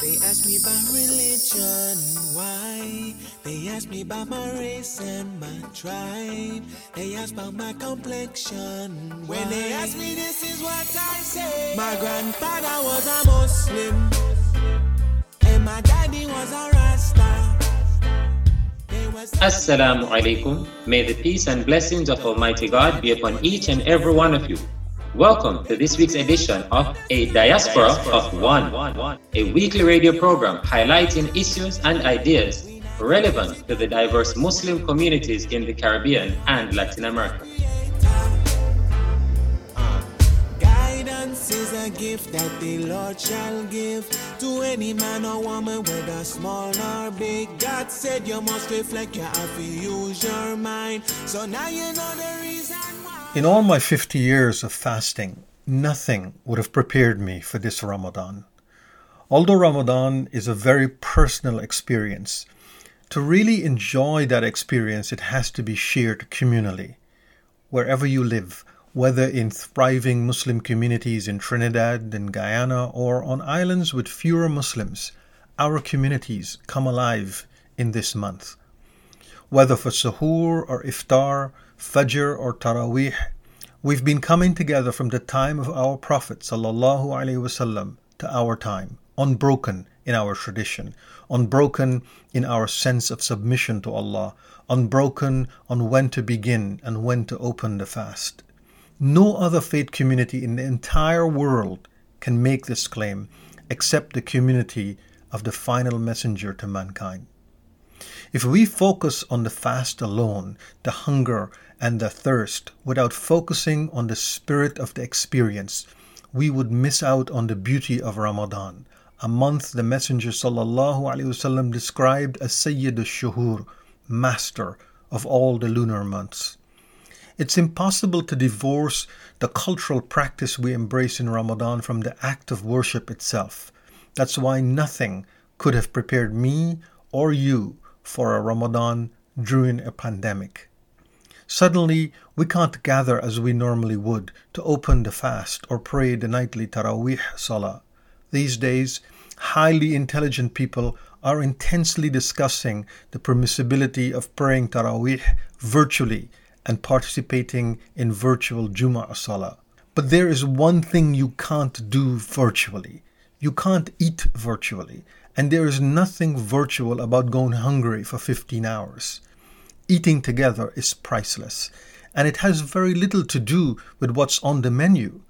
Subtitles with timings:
[0.00, 1.96] They ask me about religion,
[2.34, 3.14] why?
[3.44, 6.64] They ask me about my race and my tribe.
[6.96, 8.90] They ask about my complexion.
[9.28, 11.74] When they ask me, this is what I say.
[11.76, 14.10] My grandfather was a Muslim,
[15.42, 17.30] and my daddy was a Rasta.
[19.40, 20.66] Assalamu alaikum.
[20.86, 24.50] May the peace and blessings of Almighty God be upon each and every one of
[24.50, 24.58] you.
[25.14, 28.74] Welcome to this week's edition of A Diaspora of One,
[29.32, 35.66] a weekly radio program highlighting issues and ideas relevant to the diverse Muslim communities in
[35.66, 37.46] the Caribbean and Latin America.
[40.58, 44.10] Guidance is a gift that the Lord shall give
[44.40, 47.56] to any man or woman, whether small or big.
[47.60, 51.06] God said you must reflect, have to use your mind.
[51.06, 52.74] So now you know the reason
[53.04, 53.23] why.
[53.34, 58.44] In all my 50 years of fasting, nothing would have prepared me for this Ramadan.
[59.28, 62.46] Although Ramadan is a very personal experience,
[63.10, 66.94] to really enjoy that experience, it has to be shared communally.
[67.70, 73.92] Wherever you live, whether in thriving Muslim communities in Trinidad and Guyana or on islands
[73.92, 75.10] with fewer Muslims,
[75.58, 78.54] our communities come alive in this month.
[79.48, 83.14] Whether for suhoor or iftar, fajr or taraweeh,
[83.82, 89.86] we've been coming together from the time of our Prophet wasallam to our time, unbroken
[90.04, 90.94] in our tradition,
[91.30, 92.02] unbroken
[92.32, 94.34] in our sense of submission to Allah,
[94.70, 98.42] unbroken on when to begin and when to open the fast.
[99.00, 101.88] No other faith community in the entire world
[102.20, 103.28] can make this claim
[103.68, 104.96] except the community
[105.32, 107.26] of the final messenger to mankind.
[108.32, 114.06] If we focus on the fast alone, the hunger and the thirst, without focusing on
[114.06, 115.86] the spirit of the experience,
[116.32, 118.86] we would miss out on the beauty of Ramadan,
[119.20, 123.66] a month the Messenger sallallahu alaihi wasallam described as Sayyid al-Shuhur,
[124.08, 124.76] master
[125.10, 126.58] of all the lunar months.
[127.36, 129.06] It's impossible to divorce
[129.40, 133.72] the cultural practice we embrace in Ramadan from the act of worship itself.
[134.14, 135.26] That's why nothing
[135.58, 136.78] could have prepared me
[137.10, 140.68] or you for a Ramadan during a pandemic.
[141.46, 146.26] Suddenly, we can't gather as we normally would to open the fast or pray the
[146.26, 147.82] nightly Taraweeh Salah.
[148.30, 149.00] These days,
[149.36, 156.30] highly intelligent people are intensely discussing the permissibility of praying Taraweeh virtually
[156.64, 159.58] and participating in virtual Jumu'ah Salah.
[159.94, 163.02] But there is one thing you can't do virtually.
[163.38, 165.04] You can't eat virtually,
[165.36, 169.20] and there is nothing virtual about going hungry for 15 hours.
[169.86, 171.70] Eating together is priceless,
[172.14, 175.20] and it has very little to do with what's on the menu.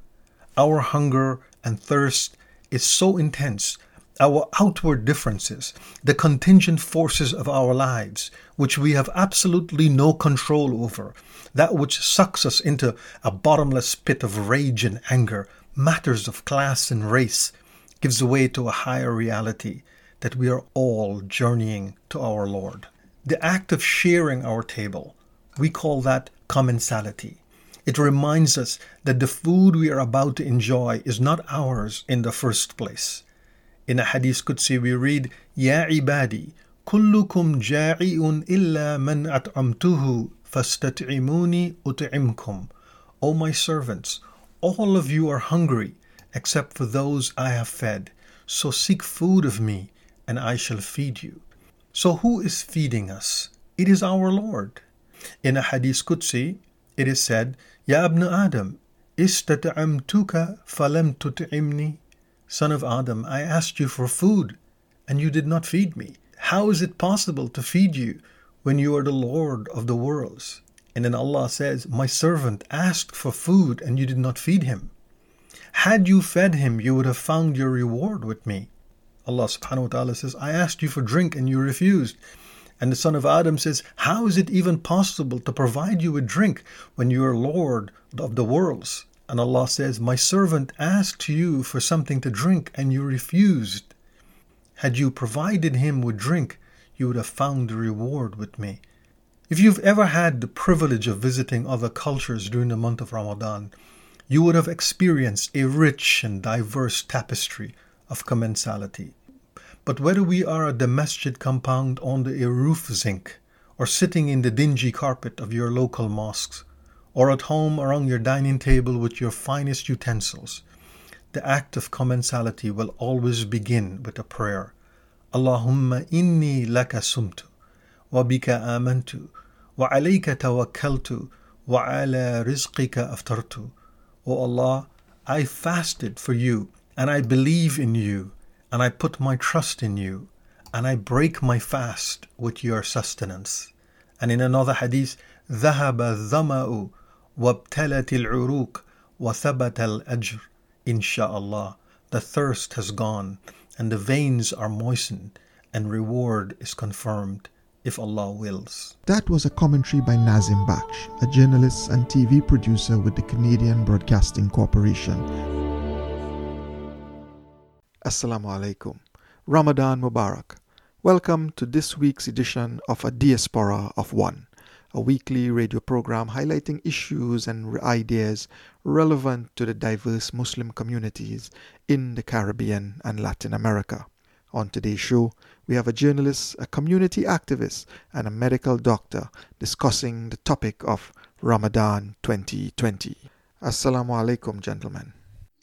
[0.56, 2.36] Our hunger and thirst
[2.70, 3.78] is so intense,
[4.20, 10.84] our outward differences, the contingent forces of our lives, which we have absolutely no control
[10.84, 11.14] over,
[11.52, 12.94] that which sucks us into
[13.24, 17.52] a bottomless pit of rage and anger, matters of class and race,
[18.00, 19.82] gives way to a higher reality
[20.20, 22.86] that we are all journeying to our Lord.
[23.26, 25.16] The act of sharing our table,
[25.58, 27.38] we call that commensality.
[27.86, 32.20] It reminds us that the food we are about to enjoy is not ours in
[32.20, 33.22] the first place.
[33.86, 36.52] In a Hadith Qudsi we read, Ya ibadi,
[36.86, 42.68] kullukum ja'i'un illa man at'amtuhu fastat'imuni ut'imkum.
[43.22, 44.20] O my servants,
[44.60, 45.94] all of you are hungry
[46.34, 48.10] except for those I have fed.
[48.44, 49.92] So seek food of me,
[50.28, 51.40] and I shall feed you.
[51.96, 53.50] So who is feeding us?
[53.78, 54.80] It is our Lord.
[55.44, 56.56] In a Hadith Qudsi,
[56.96, 57.56] it is said,
[57.86, 58.80] Ya ibn Adam,
[59.16, 61.98] istata'amtuka falam tut'imni.
[62.48, 64.58] Son of Adam, I asked you for food,
[65.06, 66.16] and you did not feed me.
[66.50, 68.18] How is it possible to feed you
[68.64, 70.62] when you are the Lord of the worlds?
[70.96, 74.90] And then Allah says, My servant asked for food, and you did not feed him.
[75.86, 78.68] Had you fed him, you would have found your reward with me.
[79.26, 82.16] Allah subhanahu wa ta'ala says, I asked you for drink and you refused.
[82.80, 86.26] And the son of Adam says, How is it even possible to provide you with
[86.26, 86.62] drink
[86.94, 89.06] when you are Lord of the worlds?
[89.28, 93.94] And Allah says, My servant asked you for something to drink and you refused.
[94.76, 96.58] Had you provided him with drink,
[96.96, 98.80] you would have found the reward with me.
[99.48, 103.70] If you've ever had the privilege of visiting other cultures during the month of Ramadan,
[104.28, 107.74] you would have experienced a rich and diverse tapestry
[108.08, 109.12] of commensality.
[109.84, 113.38] But whether we are the masjid compound under a roof zinc,
[113.76, 116.64] or sitting in the dingy carpet of your local mosques,
[117.12, 120.62] or at home around your dining table with your finest utensils,
[121.32, 124.72] the act of commensality will always begin with a prayer.
[125.32, 127.44] Allahumma inni laka sumtu,
[128.10, 129.28] wa bika amantu,
[129.76, 131.28] wa alayka tawakkaltu,
[131.66, 133.70] wa ala rizqika aftartu.
[134.26, 134.86] O Allah,
[135.26, 138.31] I fasted for you, and I believe in you,
[138.71, 140.27] and I put my trust in you,
[140.73, 143.73] and I break my fast with your sustenance.
[144.21, 145.15] And in another hadith,
[145.49, 146.89] ذهب الظمأ
[147.37, 148.83] وابتلت العروق
[149.19, 150.39] وثبت الأجر
[150.85, 151.75] Insha'Allah,
[152.11, 153.37] the thirst has gone,
[153.77, 155.39] and the veins are moistened,
[155.73, 157.49] and reward is confirmed
[157.83, 158.95] if Allah wills.
[159.05, 163.85] That was a commentary by Nazim Baksh, a journalist and TV producer with the Canadian
[163.85, 165.62] Broadcasting Corporation.
[168.04, 168.98] Assalamu alaikum.
[169.46, 170.56] Ramadan Mubarak.
[171.02, 174.46] Welcome to this week's edition of A Diaspora of One
[174.92, 178.46] a weekly radio program highlighting issues and ideas
[178.84, 181.50] relevant to the diverse Muslim communities
[181.88, 184.04] in the Caribbean and Latin America.
[184.52, 185.32] On today's show,
[185.66, 191.10] we have a journalist, a community activist, and a medical doctor discussing the topic of
[191.40, 193.16] Ramadan 2020.
[193.62, 195.14] Assalamu alaikum, gentlemen.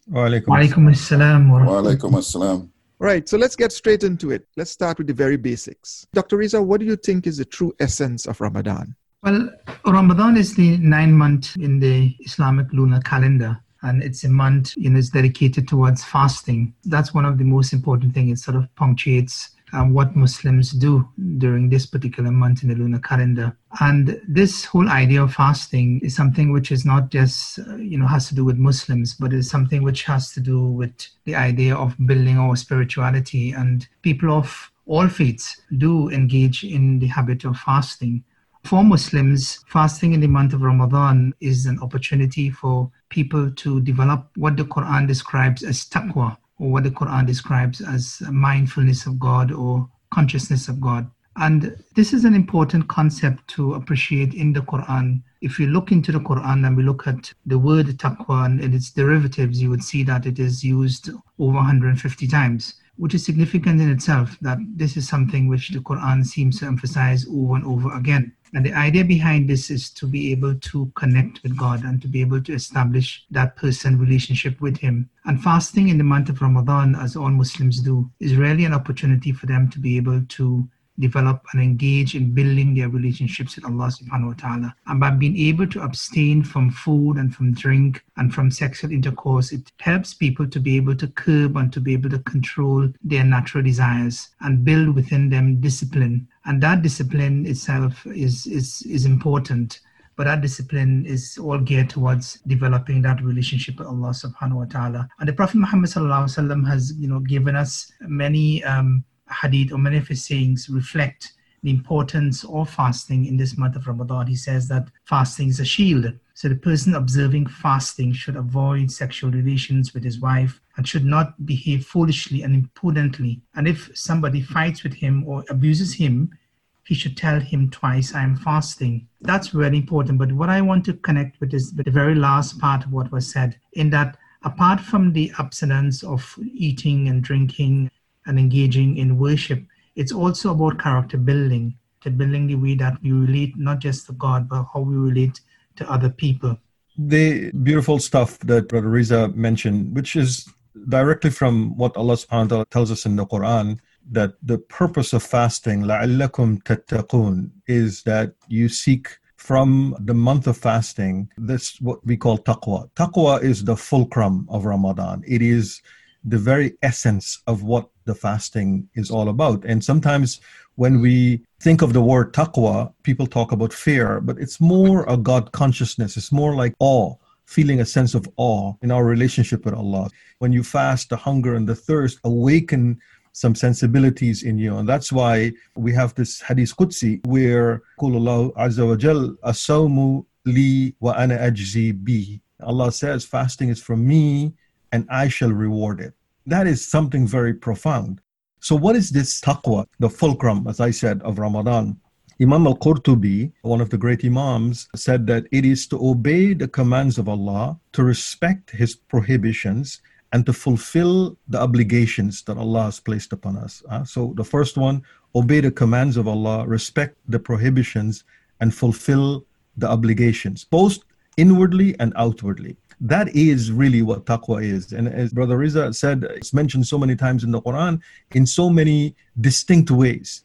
[0.08, 1.52] Wa alaikum assalam.
[1.52, 2.70] Wa alaikum assalam.
[3.00, 4.46] Right, so let's get straight into it.
[4.58, 6.06] Let's start with the very basics.
[6.14, 6.38] Dr.
[6.38, 8.96] Riza, what do you think is the true essence of Ramadan?
[9.24, 9.50] Well,
[9.86, 13.60] Ramadan is the nine month in the Islamic lunar calendar.
[13.84, 16.76] And it's a month, you know, it's dedicated towards fasting.
[16.86, 18.40] That's one of the most important things.
[18.40, 21.08] It sort of punctuates um, what Muslims do
[21.38, 23.56] during this particular month in the lunar calendar.
[23.80, 28.08] And this whole idea of fasting is something which is not just, uh, you know,
[28.08, 31.76] has to do with Muslims, but it's something which has to do with the idea
[31.76, 33.52] of building our spirituality.
[33.52, 38.24] And people of all faiths do engage in the habit of fasting.
[38.64, 44.30] For Muslims, fasting in the month of Ramadan is an opportunity for people to develop
[44.36, 49.52] what the Quran describes as taqwa, or what the Quran describes as mindfulness of God
[49.52, 51.10] or consciousness of God.
[51.38, 55.24] And this is an important concept to appreciate in the Quran.
[55.42, 58.92] If you look into the Quran and we look at the word taqwa and its
[58.92, 61.10] derivatives, you would see that it is used
[61.40, 66.24] over 150 times which is significant in itself that this is something which the Quran
[66.24, 68.32] seems to emphasize over and over again.
[68.54, 72.08] And the idea behind this is to be able to connect with God and to
[72.08, 75.10] be able to establish that person relationship with Him.
[75.26, 79.32] And fasting in the month of Ramadan, as all Muslims do, is really an opportunity
[79.32, 80.68] for them to be able to
[81.00, 84.76] develop and engage in building their relationships with Allah subhanahu wa ta'ala.
[84.88, 89.52] And by being able to abstain from food and from drink and from sexual intercourse,
[89.52, 93.24] it helps people to be able to curb and to be able to control their
[93.24, 96.28] natural desires and build within them discipline.
[96.46, 99.80] And that discipline itself is, is, is important
[100.18, 105.10] but that discipline is all geared towards developing that relationship with Allah subhanahu wa ta'ala.
[105.20, 110.08] And the Prophet Muhammad has, you know, given us many um, hadith or many of
[110.08, 111.34] his sayings reflect
[111.64, 114.28] the importance of fasting in this month of Ramadan.
[114.28, 116.12] He says that fasting is a shield.
[116.34, 121.46] So the person observing fasting should avoid sexual relations with his wife and should not
[121.46, 123.42] behave foolishly and impudently.
[123.54, 126.32] And if somebody fights with him or abuses him,
[126.84, 129.08] he should tell him twice, I am fasting.
[129.22, 130.18] That's very important.
[130.18, 133.32] But what I want to connect with is the very last part of what was
[133.32, 137.92] said, in that apart from the abstinence of eating and drinking
[138.27, 139.63] and engaging in worship,
[139.95, 144.13] it's also about character building, to building the way that we relate not just to
[144.13, 145.41] God, but how we relate
[145.77, 146.59] to other people.
[146.99, 150.49] The beautiful stuff that Brother Riza mentioned, which is
[150.89, 153.79] directly from what Allah subhanahu wa ta'ala tells us in the Quran,
[154.11, 160.57] that the purpose of fasting, لَعَلَّكُمْ تَتَّقُونَ, is that you seek from the month of
[160.57, 162.91] fasting, that's what we call taqwa.
[162.93, 165.23] Taqwa is the fulcrum of Ramadan.
[165.27, 165.83] It is
[166.25, 169.64] the very essence of what the fasting is all about.
[169.66, 170.42] And sometimes
[170.76, 175.18] when we think of the word taqwa, people talk about fear, but it's more a
[175.18, 176.18] God consciousness.
[176.18, 177.16] It's more like awe,
[177.46, 180.10] feeling a sense of awe in our relationship with Allah.
[180.40, 183.00] When you fast, the hunger and the thirst awaken
[183.34, 184.78] some sensibilities in you.
[184.78, 190.96] And that's why we have this hadith Qudsi where Allah Azza wa Jal, Asawmu li
[191.00, 192.42] wa ana ajzi bi.
[192.62, 194.54] Allah says, fasting is from me
[194.92, 196.14] and I shall reward it.
[196.46, 198.22] That is something very profound.
[198.60, 202.00] So, what is this taqwa, the fulcrum, as I said, of Ramadan?
[202.42, 206.68] Imam al Qurtubi, one of the great Imams, said that it is to obey the
[206.68, 210.02] commands of Allah, to respect His prohibitions,
[210.34, 213.84] and to fulfill the obligations that Allah has placed upon us.
[213.90, 215.04] Uh, so, the first one,
[215.36, 218.24] obey the commands of Allah, respect the prohibitions,
[218.60, 219.46] and fulfill
[219.78, 221.00] the obligations, both
[221.44, 222.78] inwardly and outwardly.
[223.14, 224.94] That is really what taqwa is.
[224.94, 228.00] And as Brother Riza said, it's mentioned so many times in the Quran
[228.40, 229.16] in so many
[229.48, 230.44] distinct ways.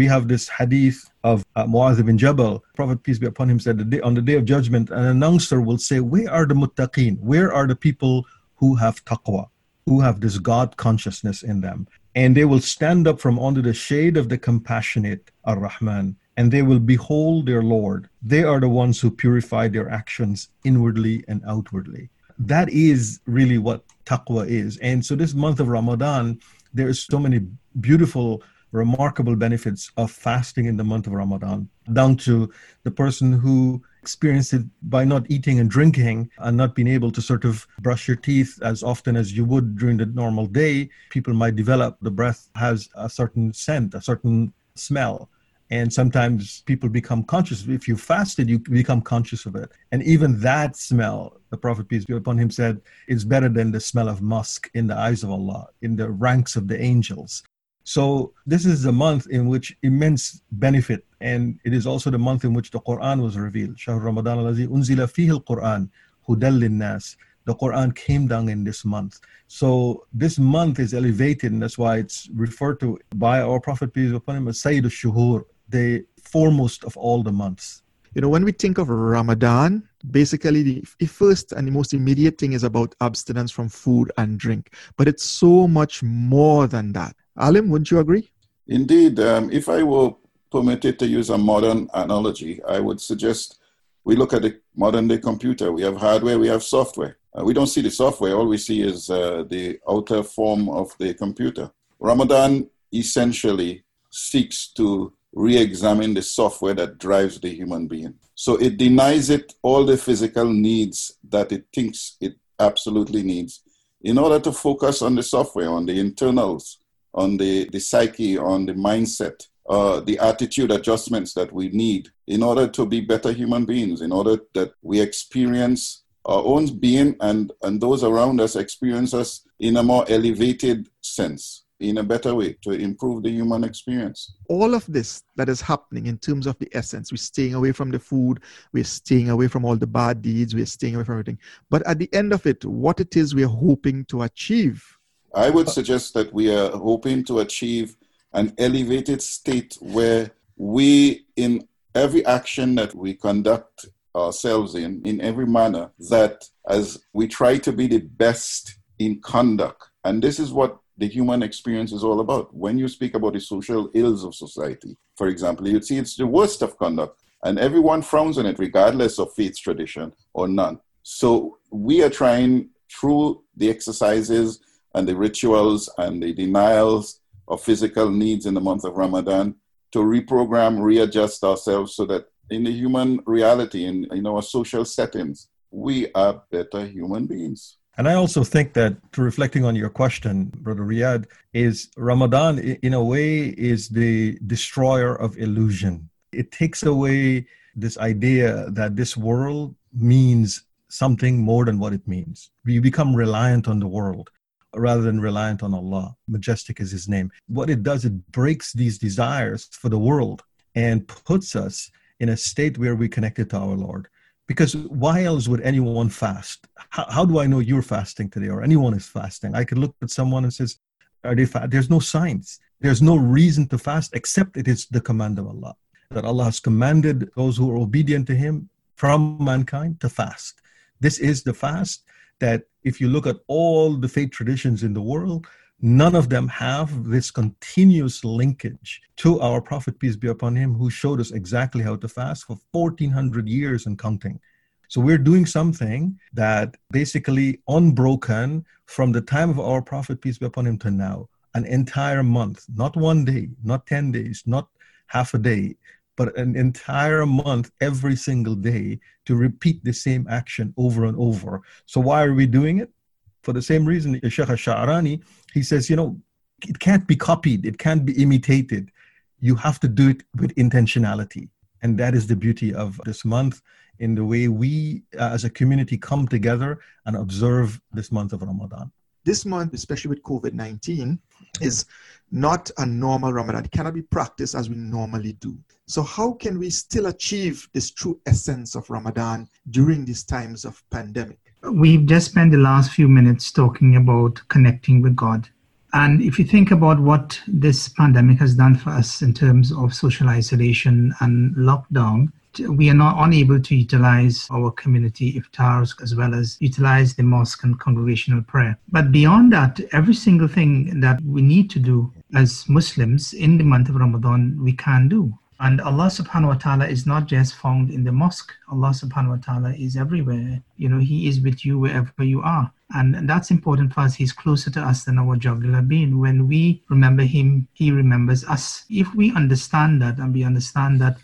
[0.00, 3.76] We have this hadith of uh, Mu'adh ibn Jabal, Prophet peace be upon him said,
[4.04, 7.18] on the day of judgment, an announcer will say, Where are the muttaqeen?
[7.18, 8.24] Where are the people
[8.54, 9.48] who have taqwa,
[9.86, 11.88] who have this God consciousness in them?
[12.14, 16.62] And they will stand up from under the shade of the compassionate Ar-Rahman, and they
[16.62, 18.08] will behold their Lord.
[18.22, 22.10] They are the ones who purify their actions inwardly and outwardly.
[22.38, 24.76] That is really what taqwa is.
[24.78, 26.40] And so this month of Ramadan,
[26.74, 27.40] there is so many
[27.80, 32.52] beautiful remarkable benefits of fasting in the month of Ramadan, down to
[32.82, 37.22] the person who experienced it by not eating and drinking and not being able to
[37.22, 40.88] sort of brush your teeth as often as you would during the normal day.
[41.10, 45.30] People might develop the breath has a certain scent, a certain smell.
[45.70, 47.66] And sometimes people become conscious.
[47.66, 49.70] If you fasted, you become conscious of it.
[49.90, 53.80] And even that smell, the Prophet, peace be upon him, said, is better than the
[53.80, 57.42] smell of musk in the eyes of Allah, in the ranks of the angels.
[57.82, 62.44] So this is a month in which immense benefit, and it is also the month
[62.44, 63.78] in which the Quran was revealed.
[63.78, 65.88] Shahr Ramadan alazi unzila fihi al-Quran
[66.28, 67.16] hudal nas.
[67.44, 69.20] The Quran came down in this month.
[69.46, 74.10] So this month is elevated, and that's why it's referred to by our Prophet peace
[74.10, 77.82] be upon him as Sayyid al-Shuhur, the foremost of all the months.
[78.14, 80.62] You know, when we think of Ramadan, basically
[80.98, 84.72] the first and the most immediate thing is about abstinence from food and drink.
[84.96, 87.14] But it's so much more than that.
[87.36, 88.30] Alim, wouldn't you agree?
[88.66, 89.20] Indeed.
[89.20, 90.14] Um, if I were
[90.50, 93.58] permitted to use a modern analogy, I would suggest
[94.04, 95.70] we look at the modern day computer.
[95.72, 97.18] We have hardware, we have software.
[97.38, 100.96] Uh, we don't see the software, all we see is uh, the outer form of
[100.98, 101.70] the computer.
[101.98, 108.14] Ramadan essentially seeks to re examine the software that drives the human being.
[108.34, 113.62] So it denies it all the physical needs that it thinks it absolutely needs
[114.02, 116.78] in order to focus on the software, on the internals
[117.16, 122.42] on the, the psyche, on the mindset, uh, the attitude adjustments that we need in
[122.42, 127.52] order to be better human beings, in order that we experience our own being and,
[127.62, 132.56] and those around us experience us in a more elevated sense in a better way
[132.62, 134.36] to improve the human experience.
[134.48, 137.90] All of this that is happening in terms of the essence, we're staying away from
[137.90, 138.40] the food,
[138.72, 141.38] we're staying away from all the bad deeds, we're staying away from everything.
[141.68, 144.96] But at the end of it, what it is we're hoping to achieve
[145.36, 147.96] I would suggest that we are hoping to achieve
[148.32, 155.46] an elevated state where we, in every action that we conduct ourselves in, in every
[155.46, 160.78] manner, that as we try to be the best in conduct, and this is what
[160.98, 162.54] the human experience is all about.
[162.54, 166.26] When you speak about the social ills of society, for example, you'd see it's the
[166.26, 170.80] worst of conduct, and everyone frowns on it, regardless of faith tradition or none.
[171.02, 174.60] So we are trying through the exercises
[174.94, 179.54] and the rituals and the denials of physical needs in the month of Ramadan
[179.92, 185.48] to reprogram, readjust ourselves so that in the human reality, in, in our social settings,
[185.70, 187.76] we are better human beings.
[187.98, 193.02] And I also think that, reflecting on your question, Brother Riyad, is Ramadan, in a
[193.02, 196.10] way, is the destroyer of illusion.
[196.32, 202.50] It takes away this idea that this world means something more than what it means.
[202.64, 204.30] We become reliant on the world
[204.74, 206.16] rather than reliant on Allah.
[206.28, 207.30] Majestic is His name.
[207.48, 210.42] What it does, it breaks these desires for the world
[210.74, 214.08] and puts us in a state where we connected to our Lord.
[214.46, 216.66] Because why else would anyone fast?
[216.90, 219.54] How, how do I know you're fasting today or anyone is fasting?
[219.54, 220.78] I could look at someone and says,
[221.24, 221.70] are they fast?
[221.70, 222.60] There's no signs.
[222.80, 225.74] There's no reason to fast except it is the command of Allah.
[226.10, 230.60] That Allah has commanded those who are obedient to Him from mankind to fast.
[231.00, 232.04] This is the fast
[232.38, 235.46] that if you look at all the faith traditions in the world,
[235.80, 240.88] none of them have this continuous linkage to our prophet peace be upon him who
[240.88, 244.40] showed us exactly how to fast for 1400 years and counting
[244.88, 250.46] so we're doing something that basically unbroken from the time of our prophet peace be
[250.46, 254.68] upon him to now an entire month not one day not 10 days not
[255.08, 255.76] half a day
[256.16, 261.62] but an entire month every single day to repeat the same action over and over.
[261.84, 262.90] So why are we doing it?
[263.46, 265.22] For the same reason, Sheikh Sha'rani,
[265.54, 266.20] he says, you know,
[266.66, 268.90] it can't be copied, it can't be imitated.
[269.38, 271.48] You have to do it with intentionality.
[271.80, 273.62] And that is the beauty of this month
[274.00, 278.42] in the way we uh, as a community come together and observe this month of
[278.42, 278.90] Ramadan.
[279.24, 281.16] This month, especially with COVID 19,
[281.60, 281.84] is
[282.32, 283.64] not a normal Ramadan.
[283.64, 285.56] It cannot be practiced as we normally do.
[285.86, 290.82] So, how can we still achieve this true essence of Ramadan during these times of
[290.90, 291.45] pandemic?
[291.62, 295.48] We've just spent the last few minutes talking about connecting with God.
[295.92, 299.94] And if you think about what this pandemic has done for us in terms of
[299.94, 302.32] social isolation and lockdown,
[302.68, 307.64] we are not unable to utilize our community iftars as well as utilize the mosque
[307.64, 308.78] and congregational prayer.
[308.90, 313.64] But beyond that, every single thing that we need to do as Muslims in the
[313.64, 315.38] month of Ramadan, we can do.
[315.58, 318.52] And Allah subhanahu wa ta'ala is not just found in the mosque.
[318.70, 320.62] Allah subhanahu wa ta'ala is everywhere.
[320.76, 322.70] You know, He is with you wherever you are.
[322.94, 324.14] And that's important for us.
[324.14, 326.18] He's closer to us than our jugular vein.
[326.18, 328.84] When we remember Him, He remembers us.
[328.90, 331.16] If we understand that and we understand that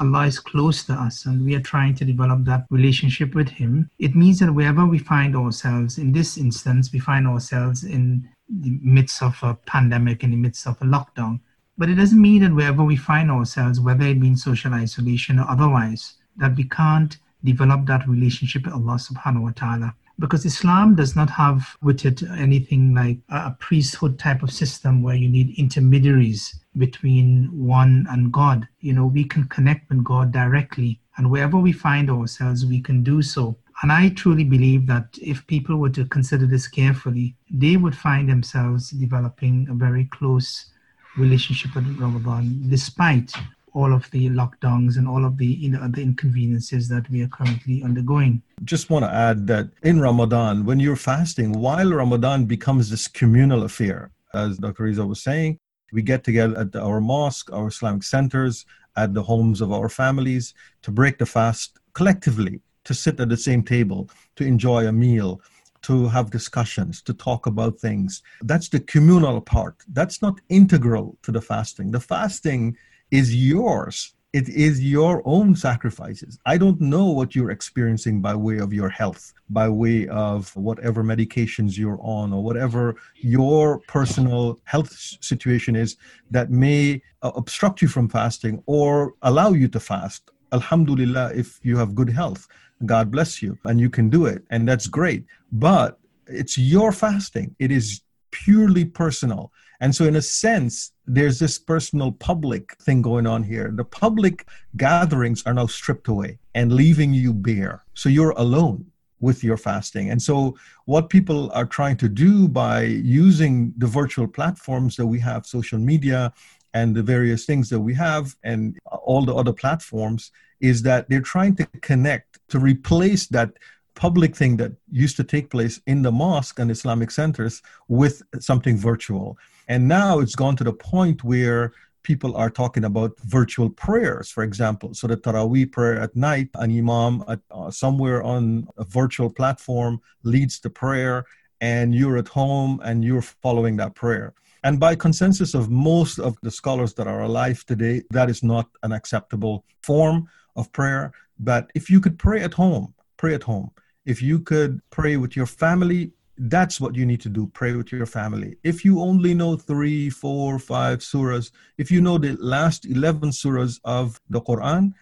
[0.00, 3.90] Allah is close to us and we are trying to develop that relationship with Him,
[3.98, 8.78] it means that wherever we find ourselves, in this instance, we find ourselves in the
[8.82, 11.40] midst of a pandemic, in the midst of a lockdown.
[11.78, 15.48] But it doesn't mean that wherever we find ourselves, whether it means social isolation or
[15.48, 21.14] otherwise, that we can't develop that relationship with Allah subhanahu wa ta'ala because Islam does
[21.14, 26.58] not have with it anything like a priesthood type of system where you need intermediaries
[26.76, 28.66] between one and God.
[28.80, 33.02] You know, we can connect with God directly, and wherever we find ourselves, we can
[33.02, 33.56] do so.
[33.82, 38.28] And I truly believe that if people were to consider this carefully, they would find
[38.28, 40.72] themselves developing a very close
[41.18, 43.32] relationship with Ramadan, despite
[43.74, 47.28] all of the lockdowns and all of the you know the inconveniences that we are
[47.28, 48.42] currently undergoing.
[48.64, 53.64] Just want to add that in Ramadan, when you're fasting, while Ramadan becomes this communal
[53.64, 54.84] affair, as Dr.
[54.84, 55.58] Riza was saying,
[55.92, 60.54] we get together at our mosque, our Islamic centers, at the homes of our families
[60.82, 65.40] to break the fast collectively, to sit at the same table, to enjoy a meal,
[65.82, 68.22] to have discussions, to talk about things.
[68.42, 69.76] That's the communal part.
[69.88, 71.90] That's not integral to the fasting.
[71.90, 72.76] The fasting
[73.10, 74.14] is yours.
[74.34, 76.38] It is your own sacrifices.
[76.44, 81.02] I don't know what you're experiencing by way of your health, by way of whatever
[81.02, 85.96] medications you're on, or whatever your personal health situation is
[86.30, 90.30] that may uh, obstruct you from fasting or allow you to fast.
[90.52, 92.48] Alhamdulillah, if you have good health,
[92.86, 95.24] God bless you, and you can do it, and that's great.
[95.52, 99.52] But it's your fasting, it is purely personal.
[99.80, 103.70] And so, in a sense, there's this personal public thing going on here.
[103.72, 107.84] The public gatherings are now stripped away and leaving you bare.
[107.94, 108.86] So, you're alone
[109.20, 110.10] with your fasting.
[110.10, 115.20] And so, what people are trying to do by using the virtual platforms that we
[115.20, 116.32] have, social media,
[116.74, 121.20] and the various things that we have, and all the other platforms, is that they're
[121.20, 123.50] trying to connect to replace that
[123.94, 128.76] public thing that used to take place in the mosque and Islamic centers with something
[128.76, 129.36] virtual.
[129.66, 131.72] And now it's gone to the point where
[132.04, 134.94] people are talking about virtual prayers, for example.
[134.94, 140.00] So the Taraweeh prayer at night, an imam at, uh, somewhere on a virtual platform
[140.22, 141.24] leads the prayer,
[141.60, 144.32] and you're at home and you're following that prayer.
[144.64, 148.68] And by consensus of most of the scholars that are alive today, that is not
[148.82, 151.12] an acceptable form of prayer.
[151.38, 153.70] But if you could pray at home, pray at home.
[154.04, 157.90] If you could pray with your family, that's what you need to do pray with
[157.90, 158.56] your family.
[158.62, 163.80] If you only know three four five surahs if you know the last 11 surahs
[163.84, 164.92] of the quran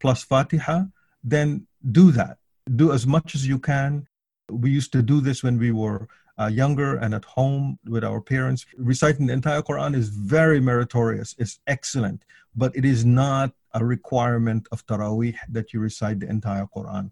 [0.00, 0.82] plus fatiha
[1.24, 2.38] then do that.
[2.76, 4.06] Do as much as you can.
[4.50, 8.20] We used to do this when we were uh, younger and at home with our
[8.20, 8.66] parents.
[8.76, 11.34] Reciting the entire quran is very meritorious.
[11.38, 12.24] It's excellent.
[12.54, 17.10] But it is not a requirement of taraweeh that you recite the entire quran.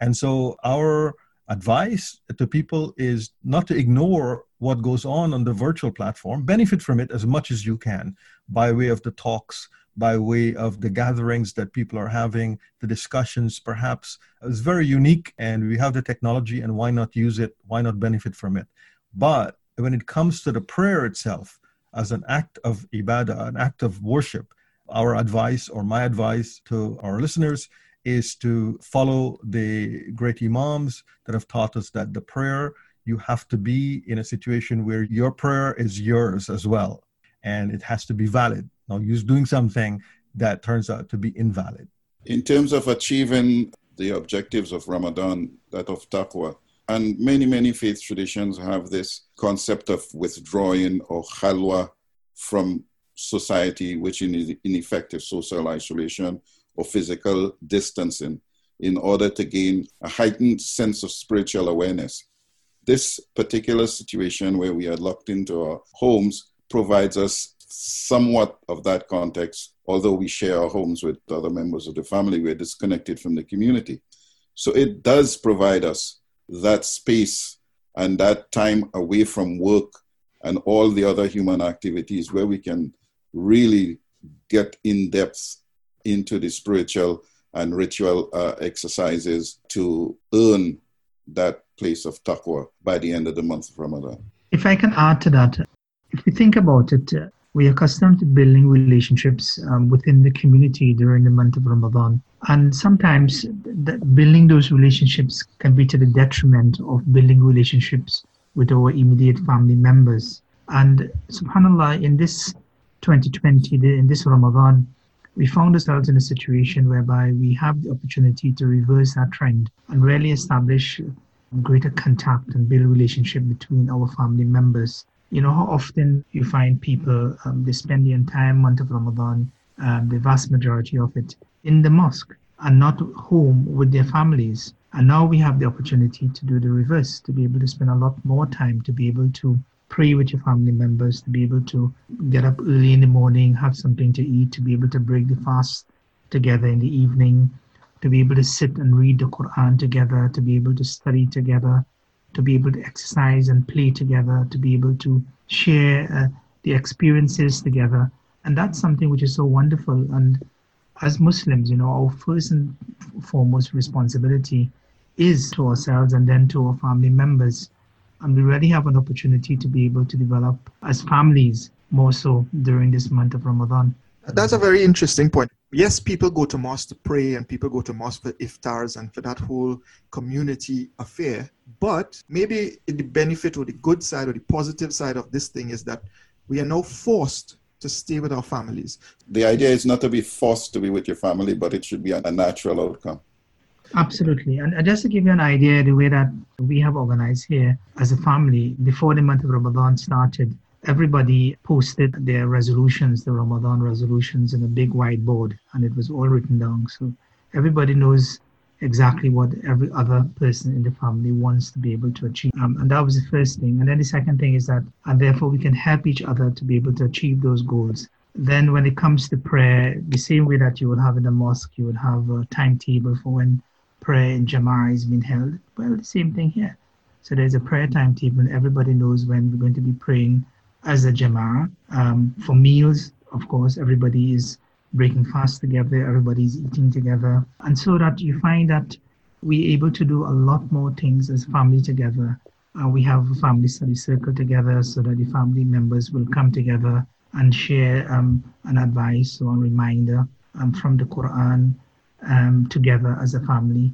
[0.00, 1.14] And so our
[1.48, 6.82] advice to people is not to ignore what goes on on the virtual platform, benefit
[6.82, 8.16] from it as much as you can
[8.48, 12.86] by way of the talks, by way of the gatherings that people are having, the
[12.86, 17.56] discussions perhaps is very unique and we have the technology and why not use it?
[17.66, 18.66] Why not benefit from it?
[19.14, 21.58] But when it comes to the prayer itself
[21.94, 24.54] as an act of ibadah, an act of worship,
[24.88, 27.68] our advice or my advice to our listeners
[28.04, 32.72] is to follow the great imams that have taught us that the prayer
[33.04, 37.02] you have to be in a situation where your prayer is yours as well
[37.42, 40.02] and it has to be valid now you're doing something
[40.34, 41.88] that turns out to be invalid
[42.26, 46.54] in terms of achieving the objectives of ramadan that of taqwa
[46.88, 51.88] and many many faith traditions have this concept of withdrawing or khalwa
[52.34, 56.40] from society which is ineffective social isolation
[56.76, 58.40] or physical distancing
[58.78, 62.24] in order to gain a heightened sense of spiritual awareness.
[62.86, 69.08] This particular situation where we are locked into our homes provides us somewhat of that
[69.08, 69.74] context.
[69.86, 73.44] Although we share our homes with other members of the family, we're disconnected from the
[73.44, 74.00] community.
[74.54, 77.58] So it does provide us that space
[77.96, 79.92] and that time away from work
[80.42, 82.94] and all the other human activities where we can
[83.32, 83.98] really
[84.48, 85.58] get in depth
[86.04, 87.22] into the spiritual
[87.54, 90.78] and ritual uh, exercises to earn
[91.26, 94.22] that place of taqwa by the end of the month of Ramadan.
[94.50, 95.58] If I can add to that,
[96.10, 100.30] if you think about it, uh, we are accustomed to building relationships um, within the
[100.32, 102.22] community during the month of Ramadan.
[102.48, 108.90] And sometimes building those relationships can be to the detriment of building relationships with our
[108.90, 110.42] immediate family members.
[110.68, 112.52] And subhanAllah, in this
[113.00, 114.86] 2020, in this Ramadan,
[115.36, 119.70] we found ourselves in a situation whereby we have the opportunity to reverse that trend
[119.88, 121.00] and really establish
[121.62, 125.06] greater contact and build relationship between our family members.
[125.30, 129.50] You know how often you find people, um, they spend the entire month of Ramadan,
[129.78, 134.74] um, the vast majority of it, in the mosque and not home with their families.
[134.94, 137.90] And now we have the opportunity to do the reverse, to be able to spend
[137.90, 141.42] a lot more time, to be able to pray with your family members, to be
[141.42, 141.92] able to
[142.30, 145.28] get up early in the morning, have something to eat, to be able to break
[145.28, 145.86] the fast
[146.30, 147.50] together in the evening,
[148.00, 151.26] to be able to sit and read the Quran together, to be able to study
[151.26, 151.84] together,
[152.34, 156.28] to be able to exercise and play together, to be able to share uh,
[156.62, 158.10] the experiences together.
[158.44, 159.94] And that's something which is so wonderful.
[160.12, 160.44] And
[161.02, 162.76] as Muslims, you know, our first and
[163.22, 164.70] foremost responsibility
[165.16, 167.70] is to ourselves and then to our family members
[168.20, 172.46] and we really have an opportunity to be able to develop as families more so
[172.62, 173.94] during this month of Ramadan.
[174.26, 175.50] That's a very interesting point.
[175.70, 179.12] Yes, people go to mosque to pray and people go to mosque for iftars and
[179.12, 179.78] for that whole
[180.10, 181.50] community affair.
[181.78, 185.68] But maybe the benefit or the good side or the positive side of this thing
[185.68, 186.02] is that
[186.48, 188.98] we are now forced to stay with our families.
[189.28, 192.02] The idea is not to be forced to be with your family, but it should
[192.02, 193.20] be a natural outcome.
[193.94, 194.58] Absolutely.
[194.58, 198.10] And just to give you an idea, the way that we have organized here as
[198.12, 204.54] a family, before the month of Ramadan started, everybody posted their resolutions, the Ramadan resolutions,
[204.54, 206.86] in a big whiteboard, and it was all written down.
[206.88, 207.12] So
[207.54, 208.40] everybody knows
[208.80, 212.52] exactly what every other person in the family wants to be able to achieve.
[212.60, 213.80] Um, and that was the first thing.
[213.80, 216.64] And then the second thing is that, and therefore we can help each other to
[216.64, 218.08] be able to achieve those goals.
[218.36, 221.30] Then when it comes to prayer, the same way that you would have in the
[221.30, 223.60] mosque, you would have a timetable for when
[224.00, 225.58] prayer in Jama'ah is being held.
[225.76, 226.76] Well, the same thing here.
[227.22, 230.46] So there's a prayer timetable, and everybody knows when we're going to be praying
[230.88, 231.70] as a Jama'ah.
[231.90, 234.56] Um, for meals, of course, everybody is
[234.94, 237.44] breaking fast together, everybody's eating together.
[237.60, 238.96] And so that you find that
[239.42, 242.40] we're able to do a lot more things as family together.
[242.80, 246.50] Uh, we have a family study circle together so that the family members will come
[246.50, 250.26] together and share um, an advice or a reminder
[250.58, 251.74] um, from the Quran
[252.22, 253.92] um, together as a family.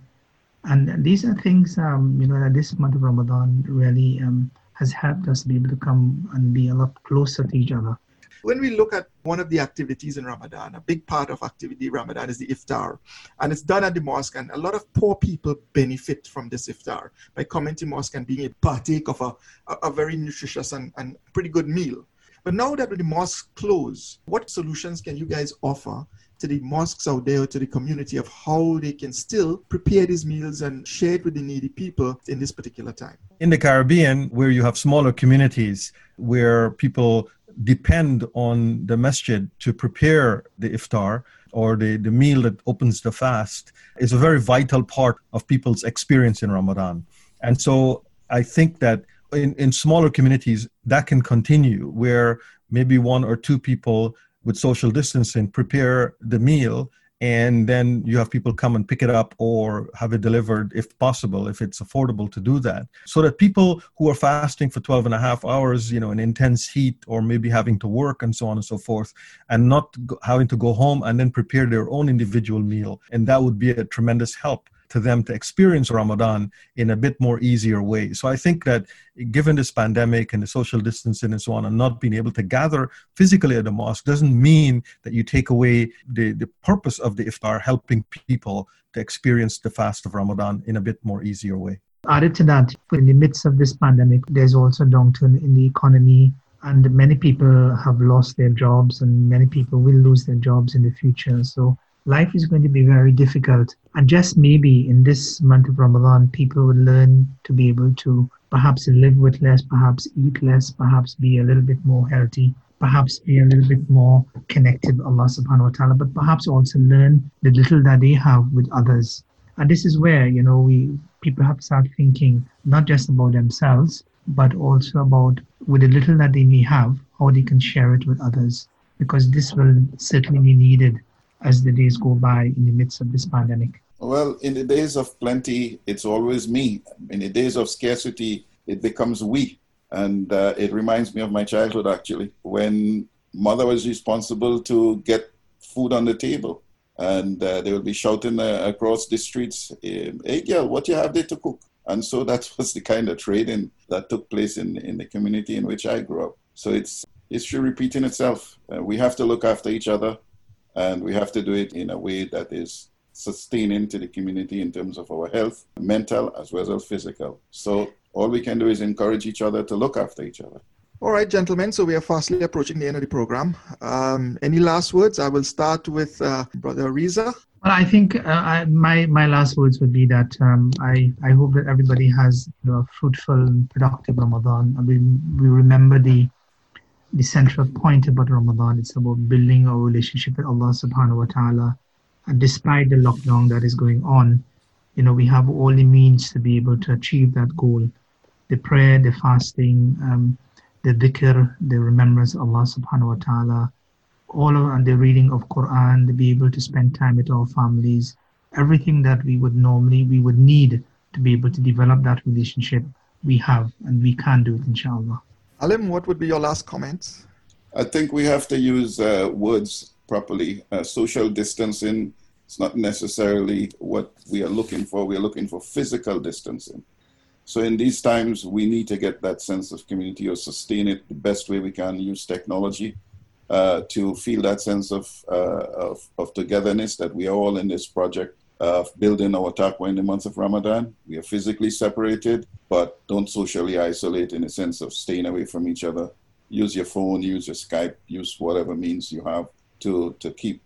[0.62, 4.92] And these are things, um, you know, that this month of Ramadan really um, has
[4.92, 7.98] helped us be able to come and be a lot closer to each other.
[8.44, 11.88] When we look at one of the activities in Ramadan, a big part of activity
[11.88, 12.98] Ramadan is the iftar.
[13.40, 16.68] And it's done at the mosque, and a lot of poor people benefit from this
[16.68, 19.34] iftar by coming to mosque and being a partake of a,
[19.82, 22.04] a, very nutritious and, and pretty good meal.
[22.44, 26.06] But now that the mosque close, what solutions can you guys offer
[26.44, 30.26] to the mosques out there, to the community of how they can still prepare these
[30.26, 33.16] meals and share it with the needy people in this particular time.
[33.40, 37.30] In the Caribbean, where you have smaller communities where people
[37.62, 43.12] depend on the masjid to prepare the iftar or the, the meal that opens the
[43.12, 47.07] fast, is a very vital part of people's experience in Ramadan.
[47.42, 53.24] And so I think that in, in smaller communities, that can continue where maybe one
[53.24, 58.76] or two people with social distancing prepare the meal and then you have people come
[58.76, 62.59] and pick it up or have it delivered if possible if it's affordable to do
[62.59, 62.87] that.
[63.07, 66.18] So that people who are fasting for 12 and a half hours you know in
[66.18, 69.14] intense heat or maybe having to work and so on and so forth
[69.48, 73.42] and not having to go home and then prepare their own individual meal and that
[73.42, 77.82] would be a tremendous help to them to experience Ramadan in a bit more easier
[77.82, 78.12] way.
[78.12, 78.86] So I think that
[79.30, 82.42] given this pandemic and the social distancing and so on, and not being able to
[82.42, 87.16] gather physically at the mosque doesn't mean that you take away the, the purpose of
[87.16, 91.58] the iftar, helping people to experience the fast of Ramadan in a bit more easier
[91.58, 91.80] way.
[92.08, 95.64] Added to that, in the midst of this pandemic, there's also a downturn in the
[95.64, 100.74] economy and many people have lost their jobs and many people will lose their jobs
[100.74, 103.74] in the future so life is going to be very difficult.
[103.94, 108.30] And just maybe in this month of Ramadan, people will learn to be able to
[108.50, 113.20] perhaps live with less, perhaps eat less, perhaps be a little bit more healthy, perhaps
[113.20, 117.30] be a little bit more connected with Allah subhanahu wa ta'ala, but perhaps also learn
[117.40, 119.24] the little that they have with others.
[119.56, 123.32] And this is where, you know, we people have to start thinking not just about
[123.32, 127.94] themselves, but also about with the little that they may have, how they can share
[127.94, 131.00] it with others, because this will certainly be needed
[131.44, 133.83] as the days go by in the midst of this pandemic.
[133.98, 136.83] Well, in the days of plenty, it's always me.
[137.11, 139.61] In the days of scarcity, it becomes we.
[139.90, 145.30] And uh, it reminds me of my childhood, actually, when mother was responsible to get
[145.61, 146.62] food on the table.
[146.98, 151.12] And uh, they would be shouting uh, across the streets, hey, girl, what you have
[151.12, 151.61] there to cook?
[151.87, 155.57] And so that was the kind of trading that took place in, in the community
[155.57, 156.38] in which I grew up.
[156.54, 158.59] So it's history repeating itself.
[158.72, 160.18] Uh, we have to look after each other
[160.76, 164.60] and we have to do it in a way that is sustaining to the community
[164.60, 167.40] in terms of our health, mental as well as physical.
[167.50, 170.60] So all we can do is encourage each other to look after each other.
[171.00, 171.70] All right, gentlemen.
[171.72, 173.56] So we are fastly approaching the end of the program.
[173.80, 175.18] Um, any last words?
[175.18, 177.34] I will start with uh, Brother Riza.
[177.62, 181.30] Well, I think uh, I, my my last words would be that um, I I
[181.30, 184.76] hope that everybody has you know, a fruitful and productive Ramadan.
[184.78, 186.28] I mean, we remember the
[187.14, 188.81] the central point about Ramadan.
[188.81, 191.79] It's about building our relationship with Allah Subhanahu wa Taala.
[192.27, 194.42] And despite the lockdown that is going on,
[194.96, 197.88] you know, we have all the means to be able to achieve that goal.
[198.48, 200.37] The prayer, the fasting, um,
[200.83, 203.72] the dhikr, the remembrance of Allah subhanahu wa ta'ala,
[204.29, 207.46] all of and the reading of Quran, to be able to spend time with our
[207.46, 208.16] families,
[208.57, 212.83] everything that we would normally we would need to be able to develop that relationship,
[213.22, 215.22] we have and we can do it inshallah.
[215.60, 217.26] Alim, what would be your last comments?
[217.74, 220.64] I think we have to use uh, words properly.
[220.70, 222.12] Uh, social distancing
[222.48, 225.04] is not necessarily what we are looking for.
[225.04, 226.82] We are looking for physical distancing.
[227.44, 231.06] So in these times, we need to get that sense of community or sustain it
[231.08, 232.00] the best way we can.
[232.00, 232.96] Use technology
[233.50, 237.68] uh, to feel that sense of, uh, of, of togetherness that we are all in
[237.68, 240.94] this project of building our taqwa in the month of Ramadan.
[241.07, 245.68] We are physically separated, but don't socially isolate in the sense of staying away from
[245.68, 246.11] each other.
[246.48, 249.46] Use your phone, use your Skype, use whatever means you have
[249.81, 250.62] to, to keep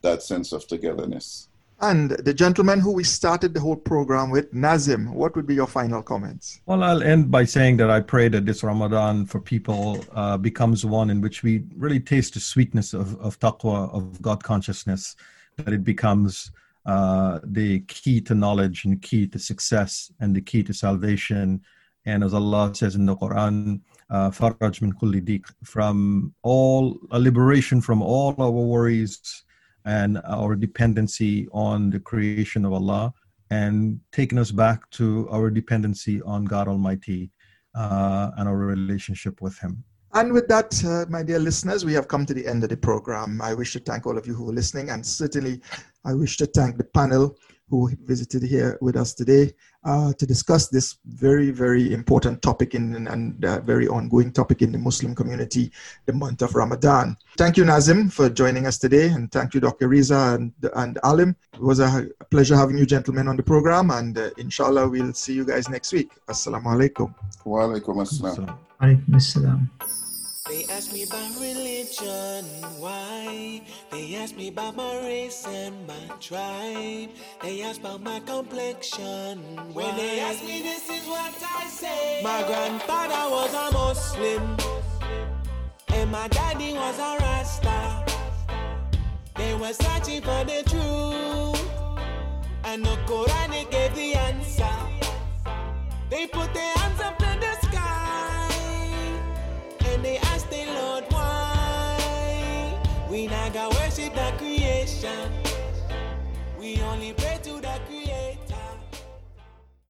[0.00, 1.48] that sense of togetherness.
[1.80, 5.66] And the gentleman who we started the whole program with, Nazim, what would be your
[5.66, 6.60] final comments?
[6.66, 10.86] Well, I'll end by saying that I pray that this Ramadan for people uh, becomes
[10.86, 15.16] one in which we really taste the sweetness of, of taqwa, of God consciousness,
[15.56, 16.50] that it becomes
[16.86, 21.60] uh, the key to knowledge and key to success and the key to salvation.
[22.06, 27.80] And as Allah says in the Quran, uh, faraj min kulli from all a liberation
[27.80, 29.44] from all our worries
[29.86, 33.12] and our dependency on the creation of Allah
[33.50, 37.30] and taking us back to our dependency on God Almighty
[37.74, 39.84] uh, and our relationship with Him.
[40.16, 42.76] And with that, uh, my dear listeners, we have come to the end of the
[42.76, 43.42] program.
[43.42, 45.60] I wish to thank all of you who are listening, and certainly
[46.04, 47.36] I wish to thank the panel
[47.68, 49.50] who visited here with us today
[49.84, 54.70] uh, to discuss this very, very important topic in, and uh, very ongoing topic in
[54.70, 55.72] the Muslim community,
[56.06, 57.16] the month of Ramadan.
[57.36, 59.88] Thank you, Nazim, for joining us today, and thank you, Dr.
[59.88, 61.34] Riza and, and Alim.
[61.54, 65.34] It was a pleasure having you gentlemen on the program, and uh, inshallah, we'll see
[65.34, 66.10] you guys next week.
[66.28, 67.12] Assalamu alaikum.
[67.44, 68.56] Wa alaikum assalam.
[68.80, 70.03] Alaikum assalam.
[70.46, 72.44] They ask me about religion,
[72.78, 73.62] why?
[73.90, 77.08] They ask me about my race and my tribe.
[77.42, 79.38] They ask about my complexion.
[79.72, 79.84] Why?
[79.84, 82.20] When they ask me, this is what I say.
[82.22, 84.56] My grandfather was a Muslim,
[85.88, 88.04] and my daddy was a Rasta.
[89.36, 91.70] They were searching for the truth,
[92.64, 94.76] and the Quran gave the answer.
[96.10, 97.53] They put their hands up to the
[103.14, 105.30] We not got worship the creation.
[106.58, 108.43] We only pray to the creation.